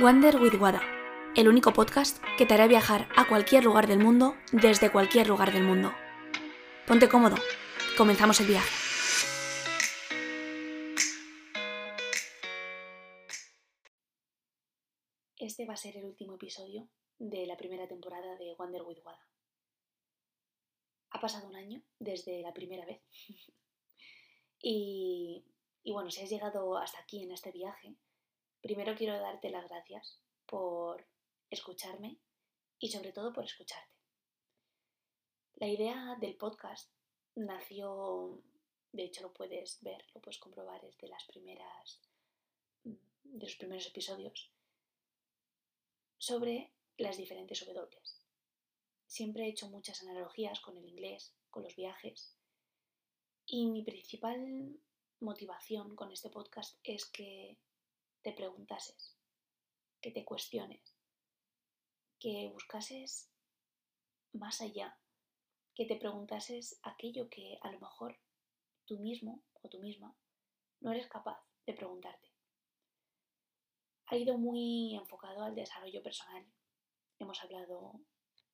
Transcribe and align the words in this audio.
Wander 0.00 0.40
with 0.40 0.54
Wada, 0.58 0.80
el 1.36 1.46
único 1.46 1.74
podcast 1.74 2.24
que 2.38 2.46
te 2.46 2.54
hará 2.54 2.66
viajar 2.66 3.06
a 3.18 3.28
cualquier 3.28 3.64
lugar 3.64 3.86
del 3.86 3.98
mundo 3.98 4.34
desde 4.50 4.90
cualquier 4.90 5.26
lugar 5.26 5.52
del 5.52 5.62
mundo. 5.62 5.92
Ponte 6.86 7.06
cómodo, 7.06 7.36
comenzamos 7.98 8.40
el 8.40 8.46
viaje. 8.46 8.70
Este 15.36 15.66
va 15.66 15.74
a 15.74 15.76
ser 15.76 15.98
el 15.98 16.06
último 16.06 16.36
episodio 16.36 16.88
de 17.18 17.44
la 17.44 17.58
primera 17.58 17.86
temporada 17.86 18.36
de 18.36 18.54
Wander 18.58 18.80
with 18.84 19.04
Wada. 19.04 19.28
Ha 21.10 21.20
pasado 21.20 21.46
un 21.46 21.56
año 21.56 21.82
desde 21.98 22.40
la 22.40 22.54
primera 22.54 22.86
vez. 22.86 23.02
y, 24.62 25.44
y 25.82 25.92
bueno, 25.92 26.10
si 26.10 26.22
has 26.22 26.30
llegado 26.30 26.78
hasta 26.78 27.00
aquí 27.00 27.22
en 27.22 27.32
este 27.32 27.52
viaje, 27.52 27.98
Primero 28.60 28.94
quiero 28.94 29.18
darte 29.18 29.50
las 29.50 29.68
gracias 29.68 30.20
por 30.46 31.06
escucharme 31.48 32.18
y 32.78 32.88
sobre 32.90 33.12
todo 33.12 33.32
por 33.32 33.44
escucharte. 33.44 33.94
La 35.54 35.68
idea 35.68 36.16
del 36.20 36.36
podcast 36.36 36.90
nació, 37.34 38.42
de 38.92 39.04
hecho 39.04 39.22
lo 39.22 39.32
puedes 39.32 39.82
ver, 39.82 40.04
lo 40.14 40.20
puedes 40.20 40.38
comprobar, 40.38 40.84
es 40.84 40.96
de 40.98 41.08
las 41.08 41.24
primeras 41.24 42.00
de 42.84 43.46
los 43.46 43.56
primeros 43.56 43.86
episodios 43.86 44.50
sobre 46.18 46.72
las 46.96 47.16
diferentes 47.16 47.64
W. 47.64 47.88
Siempre 49.06 49.44
he 49.44 49.48
hecho 49.48 49.68
muchas 49.68 50.02
analogías 50.02 50.60
con 50.60 50.76
el 50.76 50.86
inglés, 50.86 51.34
con 51.50 51.62
los 51.62 51.76
viajes 51.76 52.34
y 53.46 53.66
mi 53.66 53.82
principal 53.82 54.80
motivación 55.20 55.96
con 55.96 56.12
este 56.12 56.30
podcast 56.30 56.78
es 56.84 57.04
que 57.06 57.58
te 58.22 58.32
preguntases, 58.32 59.16
que 60.00 60.10
te 60.10 60.24
cuestiones, 60.24 60.96
que 62.18 62.50
buscases 62.52 63.30
más 64.32 64.60
allá, 64.60 64.98
que 65.74 65.86
te 65.86 65.96
preguntases 65.96 66.78
aquello 66.82 67.28
que 67.30 67.58
a 67.62 67.72
lo 67.72 67.80
mejor 67.80 68.18
tú 68.84 68.98
mismo 68.98 69.42
o 69.62 69.68
tú 69.68 69.78
misma 69.80 70.14
no 70.80 70.92
eres 70.92 71.08
capaz 71.08 71.40
de 71.66 71.74
preguntarte. 71.74 72.28
Ha 74.06 74.16
ido 74.16 74.38
muy 74.38 74.96
enfocado 74.96 75.42
al 75.42 75.54
desarrollo 75.54 76.02
personal. 76.02 76.44
Hemos 77.18 77.42
hablado, 77.42 78.00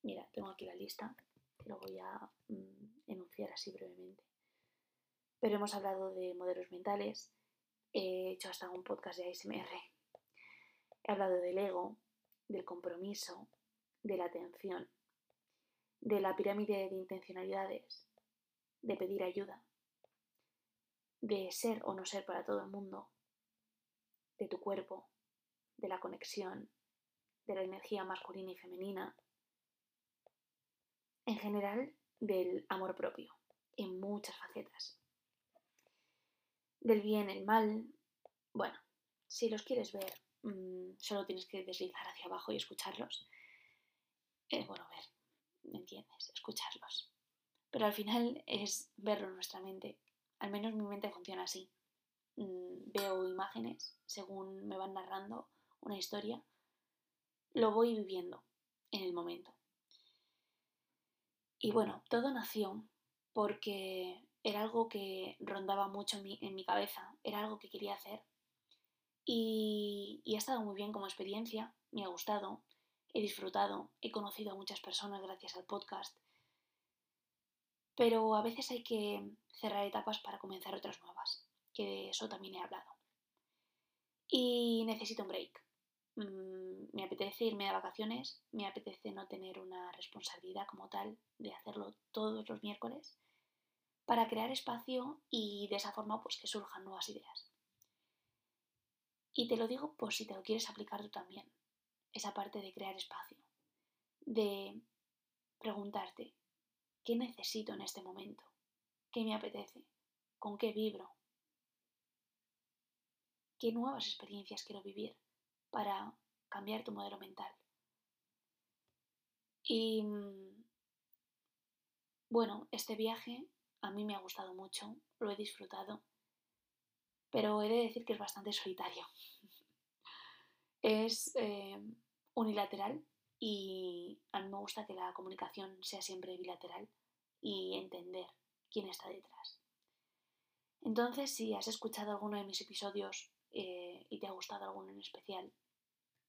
mira, 0.03 0.29
tengo 0.31 0.49
aquí 0.49 0.65
la 0.65 0.75
lista, 0.75 1.15
lo 1.65 1.79
voy 1.79 1.97
a 1.97 2.31
mm, 2.49 3.11
enunciar 3.11 3.51
así 3.51 3.71
brevemente. 3.71 4.23
Pero 5.39 5.55
hemos 5.55 5.73
hablado 5.73 6.13
de 6.13 6.33
modelos 6.35 6.71
mentales, 6.71 7.31
He 7.93 8.31
hecho 8.31 8.49
hasta 8.49 8.69
un 8.69 8.83
podcast 8.83 9.17
de 9.19 9.29
ASMR. 9.29 9.69
He 11.03 11.11
hablado 11.11 11.39
del 11.39 11.57
ego, 11.57 11.97
del 12.47 12.65
compromiso, 12.65 13.47
de 14.03 14.17
la 14.17 14.25
atención, 14.25 14.89
de 16.01 16.19
la 16.19 16.35
pirámide 16.35 16.89
de 16.89 16.95
intencionalidades, 16.95 18.07
de 18.81 18.97
pedir 18.97 19.23
ayuda, 19.23 19.63
de 21.21 21.49
ser 21.51 21.81
o 21.85 21.93
no 21.93 22.05
ser 22.05 22.25
para 22.25 22.45
todo 22.45 22.61
el 22.61 22.69
mundo, 22.69 23.09
de 24.37 24.47
tu 24.47 24.59
cuerpo, 24.59 25.09
de 25.77 25.87
la 25.87 25.99
conexión, 25.99 26.69
de 27.47 27.55
la 27.55 27.63
energía 27.63 28.03
masculina 28.03 28.51
y 28.51 28.57
femenina, 28.57 29.15
en 31.25 31.37
general 31.39 31.93
del 32.19 32.65
amor 32.69 32.95
propio, 32.95 33.33
en 33.77 33.99
muchas 33.99 34.37
facetas 34.37 34.96
del 36.87 37.01
bien, 37.01 37.29
el 37.29 37.45
mal. 37.45 37.85
Bueno, 38.53 38.77
si 39.27 39.49
los 39.49 39.63
quieres 39.63 39.91
ver, 39.91 40.13
mm, 40.43 40.97
solo 40.97 41.25
tienes 41.25 41.45
que 41.45 41.63
deslizar 41.63 42.07
hacia 42.07 42.25
abajo 42.25 42.51
y 42.51 42.55
escucharlos. 42.55 43.29
Eh, 44.49 44.65
bueno, 44.65 44.87
ver, 44.89 45.05
¿me 45.71 45.79
entiendes? 45.79 46.31
Escucharlos. 46.33 47.11
Pero 47.69 47.85
al 47.85 47.93
final 47.93 48.43
es 48.47 48.91
verlo 48.95 49.27
en 49.27 49.35
nuestra 49.35 49.59
mente. 49.59 49.99
Al 50.39 50.51
menos 50.51 50.73
mi 50.73 50.85
mente 50.85 51.11
funciona 51.11 51.43
así. 51.43 51.69
Mm, 52.37 52.91
veo 52.91 53.27
imágenes 53.27 53.99
según 54.05 54.67
me 54.67 54.77
van 54.77 54.93
narrando 54.93 55.49
una 55.81 55.97
historia. 55.97 56.41
Lo 57.53 57.71
voy 57.71 57.95
viviendo 57.95 58.43
en 58.91 59.03
el 59.03 59.13
momento. 59.13 59.53
Y 61.59 61.71
bueno, 61.71 62.03
todo 62.09 62.31
nació 62.31 62.87
porque 63.33 64.26
era 64.47 64.61
algo 64.61 64.87
que 64.87 65.35
rondaba 65.41 65.89
mucho 65.89 66.17
en 66.17 66.55
mi, 66.55 66.63
cabeza, 66.63 67.13
era 67.21 67.39
algo 67.41 67.59
que 67.59 67.69
quería 67.69 67.95
hacer. 67.95 68.21
Y, 69.25 70.21
y 70.23 70.35
ha 70.35 70.37
estado 70.37 70.61
muy 70.61 70.73
bien 70.73 70.93
como 70.93 71.05
experiencia, 71.05 71.75
me 71.91 72.05
ha 72.05 72.07
gustado, 72.07 72.63
he 73.13 73.19
disfrutado, 73.19 73.91
he 73.99 74.09
conocido 74.09 74.53
a 74.53 74.55
muchas 74.55 74.79
personas 74.79 75.21
gracias 75.21 75.57
al 75.57 75.65
podcast. 75.65 76.17
Pero 77.97 78.35
a 78.35 78.41
veces 78.41 78.71
hay 78.71 78.83
que 78.83 79.29
cerrar 79.51 79.85
etapas 79.85 80.19
para 80.19 80.39
comenzar 80.39 80.73
otras 80.73 81.01
nuevas, 81.01 81.45
que 81.73 81.83
de 81.83 82.09
eso 82.11 82.29
también 82.29 82.55
he 82.55 82.63
hablado. 82.63 82.89
Y 84.29 84.85
necesito 84.85 85.23
un 85.23 85.27
break. 85.27 85.61
Mm, 86.15 86.95
me 86.95 87.03
apetece 87.03 87.43
irme 87.43 87.65
de 87.65 87.73
vacaciones, 87.73 88.41
me 88.53 88.65
apetece 88.65 89.11
no 89.11 89.27
tener 89.27 89.59
una 89.59 89.91
responsabilidad 89.91 90.67
como 90.67 90.87
tal 90.87 91.17
de 91.37 91.53
hacerlo 91.53 91.95
todos 92.13 92.47
los 92.47 92.63
miércoles 92.63 93.19
para 94.07 94.29
crear 94.29 94.49
espacio 94.49 95.19
y 95.29 95.67
de 95.69 95.75
esa 95.75 95.91
forma 95.91 96.23
pues 96.23 96.37
que 96.37 96.47
surjan 96.47 96.85
nuevas 96.85 97.09
ideas. 97.09 97.51
Y 99.33 99.49
te 99.49 99.57
lo 99.57 99.67
digo 99.67 99.95
por 99.95 100.13
si 100.13 100.25
te 100.25 100.33
lo 100.33 100.41
quieres 100.41 100.69
aplicar 100.69 101.01
tú 101.01 101.09
también, 101.09 101.45
esa 102.13 102.33
parte 102.33 102.61
de 102.61 102.73
crear 102.73 102.95
espacio, 102.95 103.37
de 104.21 104.81
preguntarte, 105.59 106.33
¿qué 107.03 107.17
necesito 107.17 107.73
en 107.73 107.81
este 107.81 108.01
momento? 108.01 108.45
¿Qué 109.11 109.25
me 109.25 109.35
apetece? 109.35 109.83
¿Con 110.39 110.57
qué 110.57 110.71
vibro? 110.71 111.11
¿Qué 113.59 113.73
nuevas 113.73 114.07
experiencias 114.07 114.63
quiero 114.63 114.81
vivir 114.83 115.17
para 115.69 116.13
cambiar 116.47 116.85
tu 116.85 116.93
modelo 116.93 117.17
mental? 117.17 117.51
Y 119.63 120.01
mm, 120.01 120.63
bueno, 122.29 122.69
este 122.71 122.95
viaje 122.95 123.49
a 123.81 123.91
mí 123.91 124.05
me 124.05 124.15
ha 124.15 124.19
gustado 124.19 124.53
mucho, 124.53 124.95
lo 125.19 125.31
he 125.31 125.35
disfrutado, 125.35 126.03
pero 127.29 127.61
he 127.61 127.69
de 127.69 127.83
decir 127.83 128.05
que 128.05 128.13
es 128.13 128.19
bastante 128.19 128.51
solitario. 128.53 129.03
es 130.81 131.35
eh, 131.35 131.77
unilateral 132.33 133.05
y 133.39 134.19
a 134.31 134.41
mí 134.41 134.49
me 134.49 134.57
gusta 134.57 134.85
que 134.85 134.93
la 134.93 135.13
comunicación 135.13 135.77
sea 135.83 136.01
siempre 136.01 136.37
bilateral 136.37 136.89
y 137.41 137.77
entender 137.77 138.25
quién 138.69 138.89
está 138.89 139.09
detrás. 139.09 139.61
Entonces, 140.81 141.33
si 141.33 141.53
has 141.53 141.67
escuchado 141.67 142.11
alguno 142.11 142.37
de 142.37 142.45
mis 142.45 142.61
episodios 142.61 143.31
eh, 143.51 144.05
y 144.09 144.19
te 144.19 144.27
ha 144.27 144.31
gustado 144.31 144.65
alguno 144.65 144.91
en 144.91 144.99
especial, 144.99 145.51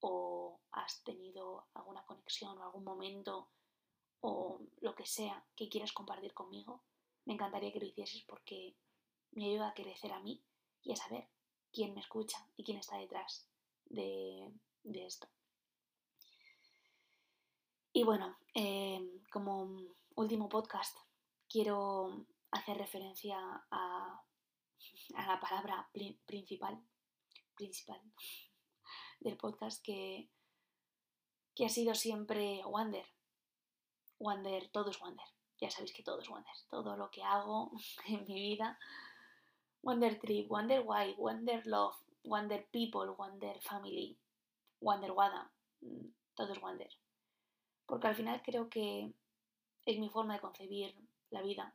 o 0.01 0.61
has 0.73 1.03
tenido 1.03 1.69
alguna 1.75 2.05
conexión 2.05 2.59
o 2.59 2.63
algún 2.63 2.85
momento 2.85 3.51
o 4.21 4.61
lo 4.81 4.95
que 4.95 5.07
sea 5.07 5.45
que 5.57 5.69
quieras 5.69 5.93
compartir 5.93 6.35
conmigo, 6.35 6.83
me 7.29 7.35
encantaría 7.35 7.71
que 7.71 7.79
lo 7.79 7.85
hicieses 7.85 8.25
porque 8.27 8.75
me 9.33 9.45
ayuda 9.45 9.69
a 9.69 9.75
crecer 9.75 10.11
a 10.13 10.21
mí 10.21 10.43
y 10.83 10.93
a 10.93 10.97
saber 10.97 11.29
quién 11.71 11.93
me 11.93 12.01
escucha 12.01 12.39
y 12.57 12.65
quién 12.65 12.79
está 12.79 12.97
detrás 12.97 13.47
de, 13.85 14.51
esto. 14.83 15.29
Y 17.93 18.03
bueno, 18.03 18.39
em, 18.55 19.23
como 19.31 19.69
último 20.15 20.49
podcast, 20.49 20.97
quiero 21.51 22.25
hacer 22.51 22.79
referencia 22.79 23.39
a, 23.71 24.25
la 25.11 25.39
palabra 25.39 25.91
principal, 26.25 26.83
principal 27.55 28.01
del 29.21 29.37
podcast 29.37 29.85
que, 29.85 30.31
que 31.55 31.67
ha 31.67 31.69
sido 31.69 31.95
siempre 31.95 32.65
Wander. 32.65 33.07
Wander, 34.19 34.71
todo 34.71 34.91
es 34.91 35.01
Wander 35.03 35.38
ya 35.61 35.71
sabéis 35.71 35.93
que 35.93 36.03
todo 36.03 36.21
es 36.21 36.29
Wonder. 36.29 36.55
Todo 36.69 36.97
lo 36.97 37.11
que 37.11 37.23
hago 37.23 37.73
en 38.07 38.25
mi 38.27 38.35
vida. 38.35 38.79
Wonder 39.83 40.19
Trip, 40.19 40.49
Wonder 40.49 40.83
Why, 40.85 41.15
Wonder 41.17 41.67
Love, 41.67 41.97
Wonder 42.25 42.67
People, 42.73 43.11
Wonder 43.17 43.61
Family, 43.61 44.19
Wonder 44.81 45.13
Wada. 45.13 45.51
Mm, 45.81 46.09
todo 46.35 46.53
es 46.53 46.61
Wonder. 46.61 46.91
Porque 47.87 48.09
al 48.09 48.17
final 48.17 48.43
creo 48.43 48.69
que 48.69 49.13
es 49.87 49.99
mi 49.99 50.09
forma 50.09 50.35
de 50.35 50.41
concebir 50.41 50.95
la 51.31 51.43
vida. 51.43 51.75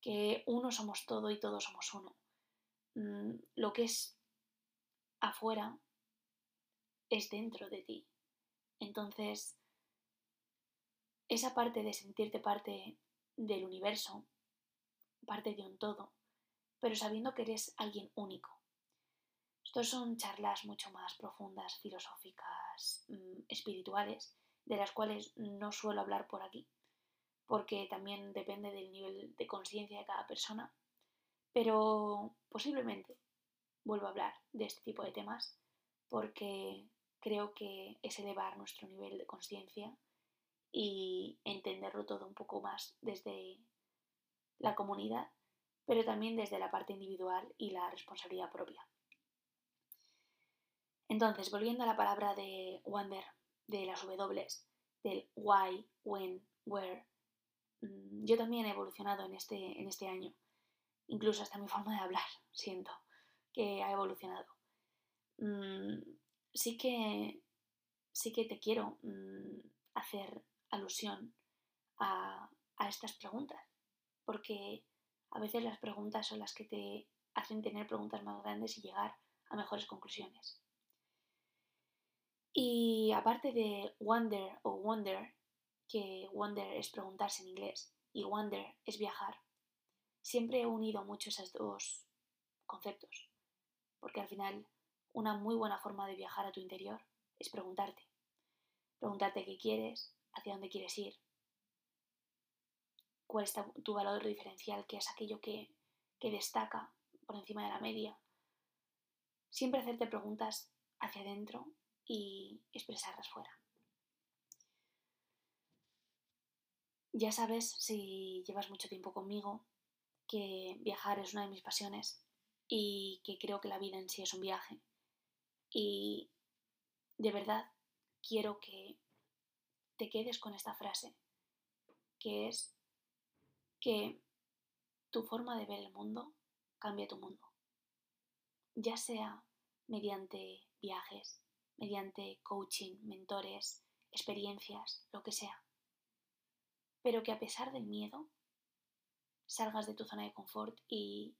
Que 0.00 0.42
uno 0.46 0.70
somos 0.70 1.06
todo 1.06 1.30
y 1.30 1.38
todos 1.38 1.64
somos 1.64 1.92
uno. 1.94 2.16
Mm, 2.94 3.38
lo 3.56 3.72
que 3.72 3.84
es 3.84 4.16
afuera 5.20 5.78
es 7.10 7.30
dentro 7.30 7.68
de 7.68 7.82
ti. 7.82 8.06
Entonces, 8.80 9.57
esa 11.28 11.54
parte 11.54 11.82
de 11.82 11.92
sentirte 11.92 12.40
parte 12.40 12.98
del 13.36 13.64
universo, 13.64 14.26
parte 15.26 15.54
de 15.54 15.62
un 15.62 15.78
todo, 15.78 16.12
pero 16.80 16.94
sabiendo 16.96 17.34
que 17.34 17.42
eres 17.42 17.74
alguien 17.76 18.10
único. 18.14 18.50
Estos 19.64 19.90
son 19.90 20.16
charlas 20.16 20.64
mucho 20.64 20.90
más 20.90 21.14
profundas, 21.16 21.78
filosóficas, 21.80 23.04
mm, 23.08 23.42
espirituales, 23.48 24.34
de 24.64 24.76
las 24.76 24.92
cuales 24.92 25.36
no 25.36 25.72
suelo 25.72 26.00
hablar 26.00 26.26
por 26.26 26.42
aquí, 26.42 26.66
porque 27.46 27.86
también 27.88 28.32
depende 28.32 28.70
del 28.72 28.90
nivel 28.90 29.34
de 29.36 29.46
conciencia 29.46 29.98
de 29.98 30.06
cada 30.06 30.26
persona, 30.26 30.72
pero 31.52 32.34
posiblemente 32.48 33.18
vuelvo 33.84 34.06
a 34.06 34.10
hablar 34.10 34.34
de 34.52 34.64
este 34.64 34.82
tipo 34.82 35.02
de 35.02 35.12
temas 35.12 35.58
porque 36.08 36.88
creo 37.20 37.52
que 37.52 37.98
es 38.02 38.18
elevar 38.18 38.56
nuestro 38.56 38.88
nivel 38.88 39.18
de 39.18 39.26
conciencia 39.26 39.94
y 40.72 41.40
entenderlo 41.44 42.04
todo 42.04 42.26
un 42.26 42.34
poco 42.34 42.60
más 42.60 42.96
desde 43.00 43.58
la 44.58 44.74
comunidad, 44.74 45.28
pero 45.86 46.04
también 46.04 46.36
desde 46.36 46.58
la 46.58 46.70
parte 46.70 46.92
individual 46.92 47.54
y 47.56 47.70
la 47.70 47.90
responsabilidad 47.90 48.50
propia. 48.50 48.86
Entonces, 51.08 51.50
volviendo 51.50 51.84
a 51.84 51.86
la 51.86 51.96
palabra 51.96 52.34
de 52.34 52.82
wonder, 52.84 53.24
de 53.66 53.86
las 53.86 54.02
W, 54.04 54.46
del 55.02 55.30
why, 55.36 55.86
when, 56.04 56.46
where, 56.66 57.06
mm, 57.80 58.24
yo 58.24 58.36
también 58.36 58.66
he 58.66 58.70
evolucionado 58.70 59.24
en 59.24 59.34
este, 59.34 59.56
en 59.56 59.88
este 59.88 60.06
año. 60.06 60.34
Incluso 61.06 61.42
hasta 61.42 61.58
mi 61.58 61.68
forma 61.68 61.94
de 61.94 62.00
hablar, 62.00 62.22
siento 62.52 62.90
que 63.52 63.82
ha 63.82 63.90
evolucionado. 63.92 64.46
Mm, 65.38 66.02
sí, 66.52 66.76
que, 66.76 67.42
sí 68.12 68.32
que 68.32 68.44
te 68.44 68.58
quiero 68.58 68.98
mm, 69.02 69.60
hacer 69.94 70.44
alusión 70.70 71.34
a, 71.98 72.50
estas 72.88 73.12
preguntas, 73.14 73.60
porque 74.24 74.84
a 75.30 75.40
veces 75.40 75.62
las 75.62 75.78
preguntas 75.78 76.26
son 76.26 76.38
las 76.38 76.54
que 76.54 76.64
te 76.64 77.08
hacen 77.34 77.60
tener 77.60 77.86
preguntas 77.86 78.22
más 78.22 78.42
grandes 78.42 78.78
y 78.78 78.82
llegar 78.82 79.14
a 79.50 79.56
mejores 79.56 79.86
conclusiones. 79.86 80.62
Y 82.52 83.12
aparte 83.12 83.52
de 83.52 83.94
wonder 83.98 84.58
o 84.62 84.76
wonder, 84.78 85.34
que 85.88 86.28
wonder 86.32 86.72
es 86.76 86.90
preguntarse 86.90 87.42
en 87.42 87.48
inglés 87.48 87.94
y 88.12 88.24
wonder 88.24 88.76
es 88.84 88.98
viajar, 88.98 89.36
siempre 90.22 90.60
he 90.60 90.66
unido 90.66 91.04
mucho 91.04 91.30
esos 91.30 91.52
dos 91.52 92.06
conceptos, 92.66 93.30
porque 94.00 94.20
al 94.20 94.28
final 94.28 94.66
una 95.12 95.34
muy 95.36 95.56
buena 95.56 95.78
forma 95.78 96.06
de 96.06 96.16
viajar 96.16 96.46
a 96.46 96.52
tu 96.52 96.60
interior 96.60 97.00
es 97.38 97.48
preguntarte. 97.50 98.02
Preguntarte 98.98 99.44
qué 99.44 99.58
quieres, 99.58 100.14
hacia 100.38 100.52
dónde 100.52 100.68
quieres 100.68 100.96
ir, 100.98 101.14
cuál 103.26 103.44
es 103.44 103.54
tu 103.84 103.94
valor 103.94 104.24
diferencial, 104.26 104.86
qué 104.86 104.96
es 104.96 105.08
aquello 105.10 105.40
que, 105.40 105.70
que 106.18 106.30
destaca 106.30 106.92
por 107.26 107.36
encima 107.36 107.62
de 107.64 107.68
la 107.68 107.80
media. 107.80 108.18
Siempre 109.50 109.80
hacerte 109.80 110.06
preguntas 110.06 110.72
hacia 111.00 111.22
adentro 111.22 111.66
y 112.04 112.62
expresarlas 112.72 113.28
fuera. 113.28 113.50
Ya 117.12 117.32
sabes, 117.32 117.70
si 117.70 118.44
llevas 118.46 118.70
mucho 118.70 118.88
tiempo 118.88 119.12
conmigo, 119.12 119.66
que 120.26 120.76
viajar 120.80 121.18
es 121.18 121.32
una 121.32 121.44
de 121.44 121.50
mis 121.50 121.62
pasiones 121.62 122.22
y 122.68 123.20
que 123.24 123.38
creo 123.38 123.60
que 123.60 123.68
la 123.68 123.78
vida 123.78 123.98
en 123.98 124.08
sí 124.08 124.22
es 124.22 124.32
un 124.34 124.40
viaje. 124.40 124.80
Y 125.70 126.30
de 127.16 127.32
verdad 127.32 127.70
quiero 128.26 128.60
que 128.60 128.98
te 129.98 130.08
quedes 130.08 130.38
con 130.38 130.54
esta 130.54 130.74
frase, 130.74 131.14
que 132.20 132.48
es 132.48 132.74
que 133.80 134.22
tu 135.10 135.24
forma 135.24 135.58
de 135.58 135.66
ver 135.66 135.80
el 135.80 135.92
mundo 135.92 136.34
cambia 136.78 137.08
tu 137.08 137.18
mundo, 137.18 137.42
ya 138.76 138.96
sea 138.96 139.42
mediante 139.88 140.68
viajes, 140.80 141.42
mediante 141.76 142.38
coaching, 142.44 142.96
mentores, 143.02 143.82
experiencias, 144.12 145.08
lo 145.12 145.22
que 145.22 145.32
sea. 145.32 145.62
Pero 147.02 147.22
que 147.22 147.32
a 147.32 147.40
pesar 147.40 147.72
del 147.72 147.86
miedo, 147.86 148.28
salgas 149.46 149.86
de 149.86 149.94
tu 149.94 150.04
zona 150.04 150.24
de 150.24 150.32
confort 150.32 150.78
y 150.88 151.34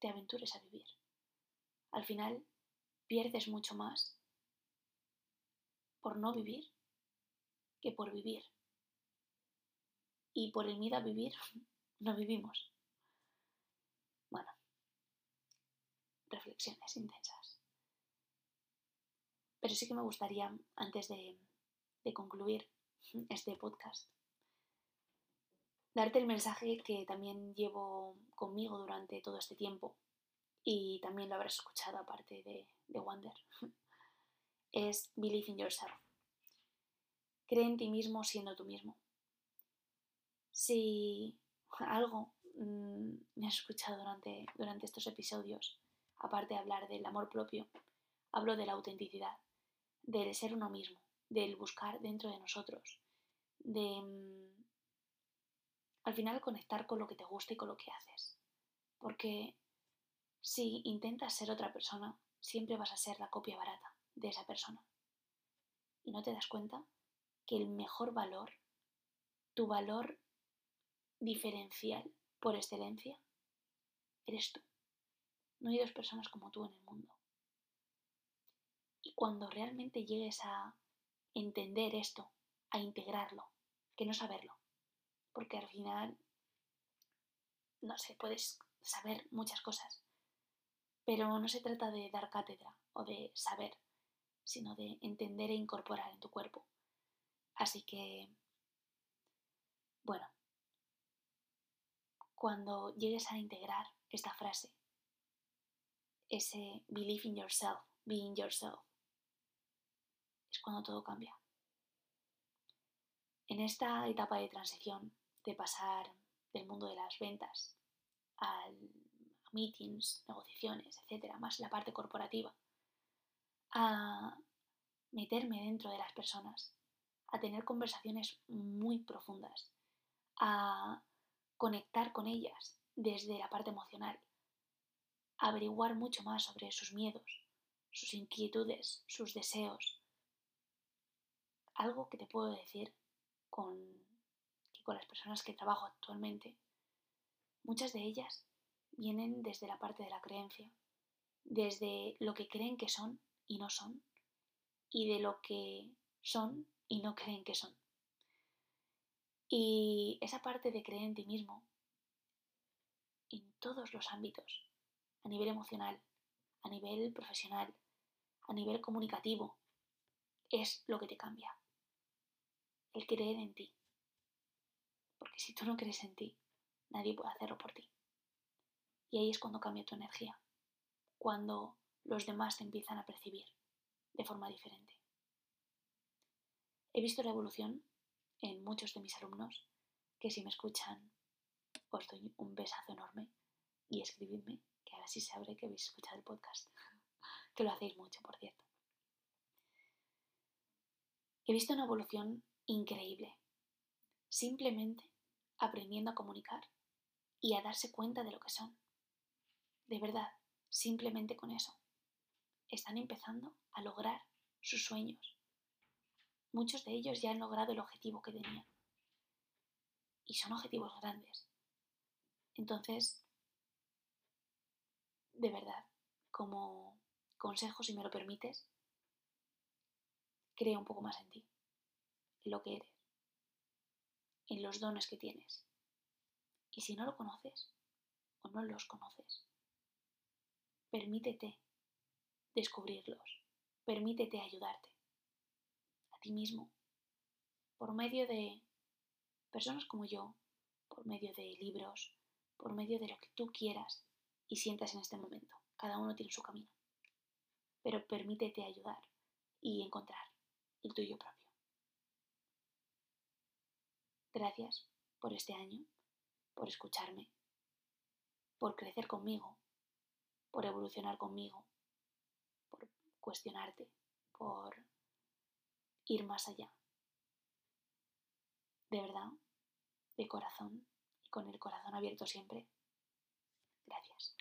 te 0.00 0.08
aventures 0.08 0.54
a 0.56 0.60
vivir. 0.60 0.86
Al 1.92 2.04
final, 2.04 2.44
pierdes 3.06 3.48
mucho 3.48 3.74
más 3.76 4.15
por 6.06 6.18
no 6.18 6.32
vivir 6.32 6.64
que 7.80 7.90
por 7.90 8.12
vivir. 8.12 8.44
Y 10.34 10.52
por 10.52 10.68
el 10.68 10.78
miedo 10.78 10.96
a 10.96 11.00
vivir, 11.00 11.34
no 11.98 12.14
vivimos. 12.14 12.72
Bueno, 14.30 14.48
reflexiones 16.28 16.96
intensas. 16.96 17.60
Pero 19.58 19.74
sí 19.74 19.88
que 19.88 19.94
me 19.94 20.02
gustaría, 20.02 20.56
antes 20.76 21.08
de, 21.08 21.40
concluir 22.14 22.68
este 23.28 23.56
podcast, 23.56 24.08
darte 25.92 26.20
el 26.20 26.28
mensaje 26.28 26.84
que 26.84 27.04
también 27.04 27.52
llevo 27.56 28.16
conmigo 28.36 28.78
durante 28.78 29.20
todo 29.22 29.38
este 29.38 29.56
tiempo 29.56 29.96
y 30.62 31.00
también 31.00 31.30
lo 31.30 31.34
habrás 31.34 31.54
escuchado 31.54 31.98
aparte 31.98 32.44
de, 32.44 32.68
de 32.86 33.00
Wonder. 33.00 33.34
es 34.72 35.12
Believe 35.16 35.46
in 35.48 35.58
yourself. 35.58 35.92
Cree 37.46 37.64
en 37.64 37.76
ti 37.76 37.90
mismo 37.90 38.24
siendo 38.24 38.56
tú 38.56 38.64
mismo. 38.64 38.98
Si 40.50 41.38
algo 41.78 42.34
mm, 42.54 43.14
me 43.36 43.46
has 43.46 43.54
escuchado 43.54 43.98
durante, 43.98 44.46
durante 44.56 44.86
estos 44.86 45.06
episodios, 45.06 45.80
aparte 46.18 46.54
de 46.54 46.60
hablar 46.60 46.88
del 46.88 47.04
amor 47.06 47.28
propio, 47.28 47.68
hablo 48.32 48.56
de 48.56 48.66
la 48.66 48.72
autenticidad 48.72 49.36
del 50.02 50.34
ser 50.34 50.54
uno 50.54 50.70
mismo, 50.70 51.00
del 51.28 51.56
buscar 51.56 52.00
dentro 52.00 52.30
de 52.30 52.38
nosotros, 52.38 53.00
de 53.58 54.00
mm, 54.02 54.64
al 56.04 56.14
final 56.14 56.40
conectar 56.40 56.86
con 56.86 56.98
lo 56.98 57.06
que 57.06 57.16
te 57.16 57.24
gusta 57.24 57.54
y 57.54 57.56
con 57.56 57.68
lo 57.68 57.76
que 57.76 57.90
haces. 57.90 58.38
Porque 58.98 59.56
si 60.40 60.80
intentas 60.84 61.34
ser 61.34 61.50
otra 61.50 61.72
persona, 61.72 62.18
siempre 62.40 62.76
vas 62.76 62.92
a 62.92 62.96
ser 62.96 63.18
la 63.18 63.28
copia 63.28 63.56
barata 63.56 63.96
de 64.16 64.28
esa 64.28 64.44
persona. 64.44 64.82
Y 66.04 66.10
no 66.10 66.22
te 66.22 66.32
das 66.32 66.48
cuenta 66.48 66.84
que 67.46 67.56
el 67.56 67.68
mejor 67.68 68.12
valor, 68.12 68.50
tu 69.54 69.66
valor 69.66 70.18
diferencial 71.20 72.12
por 72.40 72.56
excelencia, 72.56 73.18
eres 74.26 74.52
tú. 74.52 74.60
No 75.60 75.70
hay 75.70 75.78
dos 75.78 75.92
personas 75.92 76.28
como 76.28 76.50
tú 76.50 76.64
en 76.64 76.72
el 76.72 76.82
mundo. 76.82 77.14
Y 79.02 79.12
cuando 79.14 79.48
realmente 79.48 80.04
llegues 80.04 80.40
a 80.42 80.76
entender 81.34 81.94
esto, 81.94 82.30
a 82.70 82.78
integrarlo, 82.78 83.50
que 83.94 84.04
no 84.04 84.12
saberlo, 84.12 84.58
porque 85.32 85.58
al 85.58 85.68
final, 85.68 86.18
no 87.82 87.96
sé, 87.96 88.16
puedes 88.16 88.58
saber 88.82 89.26
muchas 89.30 89.60
cosas, 89.60 90.02
pero 91.04 91.38
no 91.38 91.48
se 91.48 91.60
trata 91.60 91.90
de 91.90 92.10
dar 92.10 92.30
cátedra 92.30 92.76
o 92.92 93.04
de 93.04 93.30
saber, 93.34 93.76
sino 94.46 94.76
de 94.76 94.96
entender 95.02 95.50
e 95.50 95.54
incorporar 95.54 96.10
en 96.12 96.20
tu 96.20 96.30
cuerpo. 96.30 96.64
Así 97.56 97.82
que, 97.82 98.30
bueno, 100.04 100.26
cuando 102.34 102.94
llegues 102.94 103.30
a 103.32 103.38
integrar 103.38 103.86
esta 104.08 104.32
frase, 104.34 104.70
ese 106.28 106.84
believe 106.86 107.28
in 107.28 107.34
yourself, 107.34 107.80
being 108.04 108.36
yourself, 108.36 108.80
es 110.50 110.60
cuando 110.60 110.82
todo 110.82 111.02
cambia. 111.02 111.36
En 113.48 113.60
esta 113.60 114.06
etapa 114.08 114.38
de 114.38 114.48
transición, 114.48 115.12
de 115.44 115.54
pasar 115.54 116.12
del 116.52 116.66
mundo 116.66 116.88
de 116.88 116.94
las 116.94 117.18
ventas 117.18 117.76
a 118.38 118.68
meetings, 119.52 120.24
negociaciones, 120.28 120.98
etcétera, 120.98 121.38
más 121.38 121.58
la 121.58 121.70
parte 121.70 121.92
corporativa, 121.92 122.54
a 123.78 124.34
meterme 125.12 125.60
dentro 125.60 125.90
de 125.90 125.98
las 125.98 126.10
personas, 126.14 126.74
a 127.28 127.38
tener 127.38 127.62
conversaciones 127.62 128.40
muy 128.48 129.00
profundas, 129.00 129.70
a 130.40 131.02
conectar 131.58 132.10
con 132.14 132.26
ellas 132.26 132.78
desde 132.94 133.38
la 133.38 133.50
parte 133.50 133.68
emocional, 133.68 134.18
a 135.36 135.48
averiguar 135.48 135.94
mucho 135.94 136.22
más 136.22 136.44
sobre 136.44 136.72
sus 136.72 136.94
miedos, 136.94 137.44
sus 137.90 138.14
inquietudes, 138.14 139.04
sus 139.06 139.34
deseos, 139.34 140.02
algo 141.74 142.08
que 142.08 142.16
te 142.16 142.26
puedo 142.26 142.48
decir 142.56 142.94
con, 143.50 143.76
con 144.84 144.94
las 144.96 145.04
personas 145.04 145.42
que 145.42 145.52
trabajo 145.52 145.84
actualmente, 145.84 146.56
muchas 147.62 147.92
de 147.92 148.00
ellas 148.00 148.46
vienen 148.92 149.42
desde 149.42 149.66
la 149.66 149.78
parte 149.78 150.02
de 150.02 150.08
la 150.10 150.22
creencia, 150.22 150.72
desde 151.44 152.16
lo 152.20 152.32
que 152.32 152.48
creen 152.48 152.78
que 152.78 152.88
son 152.88 153.20
y 153.48 153.58
no 153.58 153.70
son, 153.70 154.02
y 154.90 155.08
de 155.08 155.20
lo 155.20 155.40
que 155.40 155.90
son 156.22 156.66
y 156.88 157.00
no 157.02 157.14
creen 157.14 157.44
que 157.44 157.54
son. 157.54 157.74
Y 159.48 160.18
esa 160.20 160.42
parte 160.42 160.70
de 160.70 160.82
creer 160.82 161.02
en 161.02 161.14
ti 161.14 161.24
mismo, 161.24 161.64
en 163.30 163.52
todos 163.58 163.92
los 163.92 164.12
ámbitos, 164.12 164.68
a 165.22 165.28
nivel 165.28 165.48
emocional, 165.48 166.00
a 166.62 166.68
nivel 166.68 167.12
profesional, 167.12 167.72
a 168.48 168.52
nivel 168.52 168.80
comunicativo, 168.80 169.56
es 170.50 170.84
lo 170.86 170.98
que 170.98 171.06
te 171.06 171.16
cambia. 171.16 171.56
El 172.92 173.06
creer 173.06 173.36
en 173.36 173.54
ti. 173.54 173.72
Porque 175.18 175.38
si 175.38 175.54
tú 175.54 175.64
no 175.64 175.76
crees 175.76 176.02
en 176.04 176.14
ti, 176.14 176.36
nadie 176.90 177.14
puede 177.14 177.30
hacerlo 177.30 177.58
por 177.58 177.72
ti. 177.72 177.88
Y 179.10 179.18
ahí 179.18 179.30
es 179.30 179.38
cuando 179.38 179.60
cambia 179.60 179.84
tu 179.84 179.94
energía, 179.94 180.38
cuando 181.18 181.76
los 182.06 182.26
demás 182.26 182.56
te 182.56 182.64
empiezan 182.64 182.98
a 182.98 183.06
percibir 183.06 183.46
de 184.12 184.24
forma 184.24 184.48
diferente. 184.48 184.98
He 186.92 187.00
visto 187.00 187.22
la 187.22 187.30
evolución 187.30 187.84
en 188.40 188.64
muchos 188.64 188.94
de 188.94 189.00
mis 189.00 189.14
alumnos 189.16 189.68
que 190.18 190.30
si 190.30 190.42
me 190.42 190.50
escuchan 190.50 191.12
os 191.90 192.06
doy 192.06 192.32
un 192.36 192.54
besazo 192.54 192.92
enorme 192.92 193.30
y 193.88 194.00
escribidme, 194.00 194.60
que 194.84 194.94
ahora 194.94 195.06
sí 195.06 195.20
sabré 195.20 195.56
que 195.56 195.66
habéis 195.66 195.84
escuchado 195.84 196.16
el 196.16 196.24
podcast, 196.24 196.70
que 197.54 197.64
lo 197.64 197.72
hacéis 197.72 197.96
mucho, 197.96 198.20
por 198.22 198.36
cierto. 198.36 198.64
He 201.44 201.52
visto 201.52 201.74
una 201.74 201.84
evolución 201.84 202.44
increíble, 202.66 203.36
simplemente 204.28 205.12
aprendiendo 205.58 206.10
a 206.10 206.14
comunicar 206.14 206.62
y 207.40 207.54
a 207.54 207.62
darse 207.62 207.92
cuenta 207.92 208.24
de 208.24 208.32
lo 208.32 208.40
que 208.40 208.48
son. 208.48 208.76
De 209.86 210.00
verdad, 210.00 210.28
simplemente 210.68 211.36
con 211.36 211.52
eso. 211.52 211.72
Están 212.68 212.98
empezando 212.98 213.54
a 213.72 213.82
lograr 213.82 214.20
sus 214.60 214.84
sueños. 214.84 215.38
Muchos 216.52 216.84
de 216.84 216.92
ellos 216.92 217.20
ya 217.20 217.30
han 217.30 217.38
logrado 217.38 217.72
el 217.72 217.80
objetivo 217.80 218.22
que 218.22 218.32
tenían. 218.32 218.66
Y 220.24 220.34
son 220.34 220.52
objetivos 220.52 220.92
grandes. 221.00 221.46
Entonces, 222.54 223.24
de 225.34 225.52
verdad, 225.52 225.84
como 226.30 226.98
consejo, 227.36 227.82
si 227.82 227.94
me 227.94 228.02
lo 228.02 228.10
permites, 228.10 228.66
crea 230.54 230.78
un 230.78 230.84
poco 230.84 231.02
más 231.02 231.20
en 231.20 231.30
ti, 231.30 231.46
en 232.44 232.50
lo 232.50 232.62
que 232.62 232.76
eres, 232.76 232.92
en 234.48 234.62
los 234.62 234.80
dones 234.80 235.06
que 235.06 235.18
tienes. 235.18 235.66
Y 236.72 236.80
si 236.80 236.96
no 236.96 237.04
lo 237.04 237.16
conoces 237.16 237.74
o 238.42 238.48
no 238.48 238.64
los 238.64 238.86
conoces, 238.86 239.46
permítete 240.90 241.58
descubrirlos, 242.56 243.42
permítete 243.84 244.40
ayudarte 244.40 244.88
a 246.10 246.18
ti 246.20 246.32
mismo 246.32 246.70
por 247.76 247.92
medio 247.92 248.26
de 248.26 248.62
personas 249.50 249.84
como 249.84 250.06
yo, 250.06 250.34
por 250.88 251.06
medio 251.06 251.34
de 251.34 251.54
libros, 251.60 252.16
por 252.56 252.72
medio 252.72 252.98
de 252.98 253.08
lo 253.08 253.20
que 253.20 253.28
tú 253.34 253.48
quieras 253.48 254.06
y 254.48 254.56
sientas 254.56 254.94
en 254.94 255.00
este 255.00 255.18
momento. 255.18 255.54
Cada 255.76 255.98
uno 255.98 256.16
tiene 256.16 256.32
su 256.32 256.40
camino. 256.40 256.70
Pero 257.82 258.06
permítete 258.06 258.64
ayudar 258.64 259.02
y 259.60 259.82
encontrar 259.82 260.26
el 260.82 260.94
tuyo 260.94 261.18
propio. 261.18 261.50
Gracias 264.32 264.88
por 265.20 265.34
este 265.34 265.52
año, 265.52 265.84
por 266.54 266.68
escucharme, 266.68 267.28
por 268.58 268.74
crecer 268.76 269.06
conmigo, 269.06 269.58
por 270.50 270.64
evolucionar 270.64 271.18
conmigo, 271.18 271.66
cuestionarte, 273.26 273.90
por 274.38 274.72
ir 276.04 276.24
más 276.24 276.46
allá. 276.46 276.72
De 278.88 279.00
verdad, 279.00 279.32
de 280.16 280.28
corazón 280.28 280.86
y 281.24 281.28
con 281.28 281.48
el 281.48 281.58
corazón 281.58 281.92
abierto 281.96 282.24
siempre. 282.24 282.68
Gracias. 283.84 284.36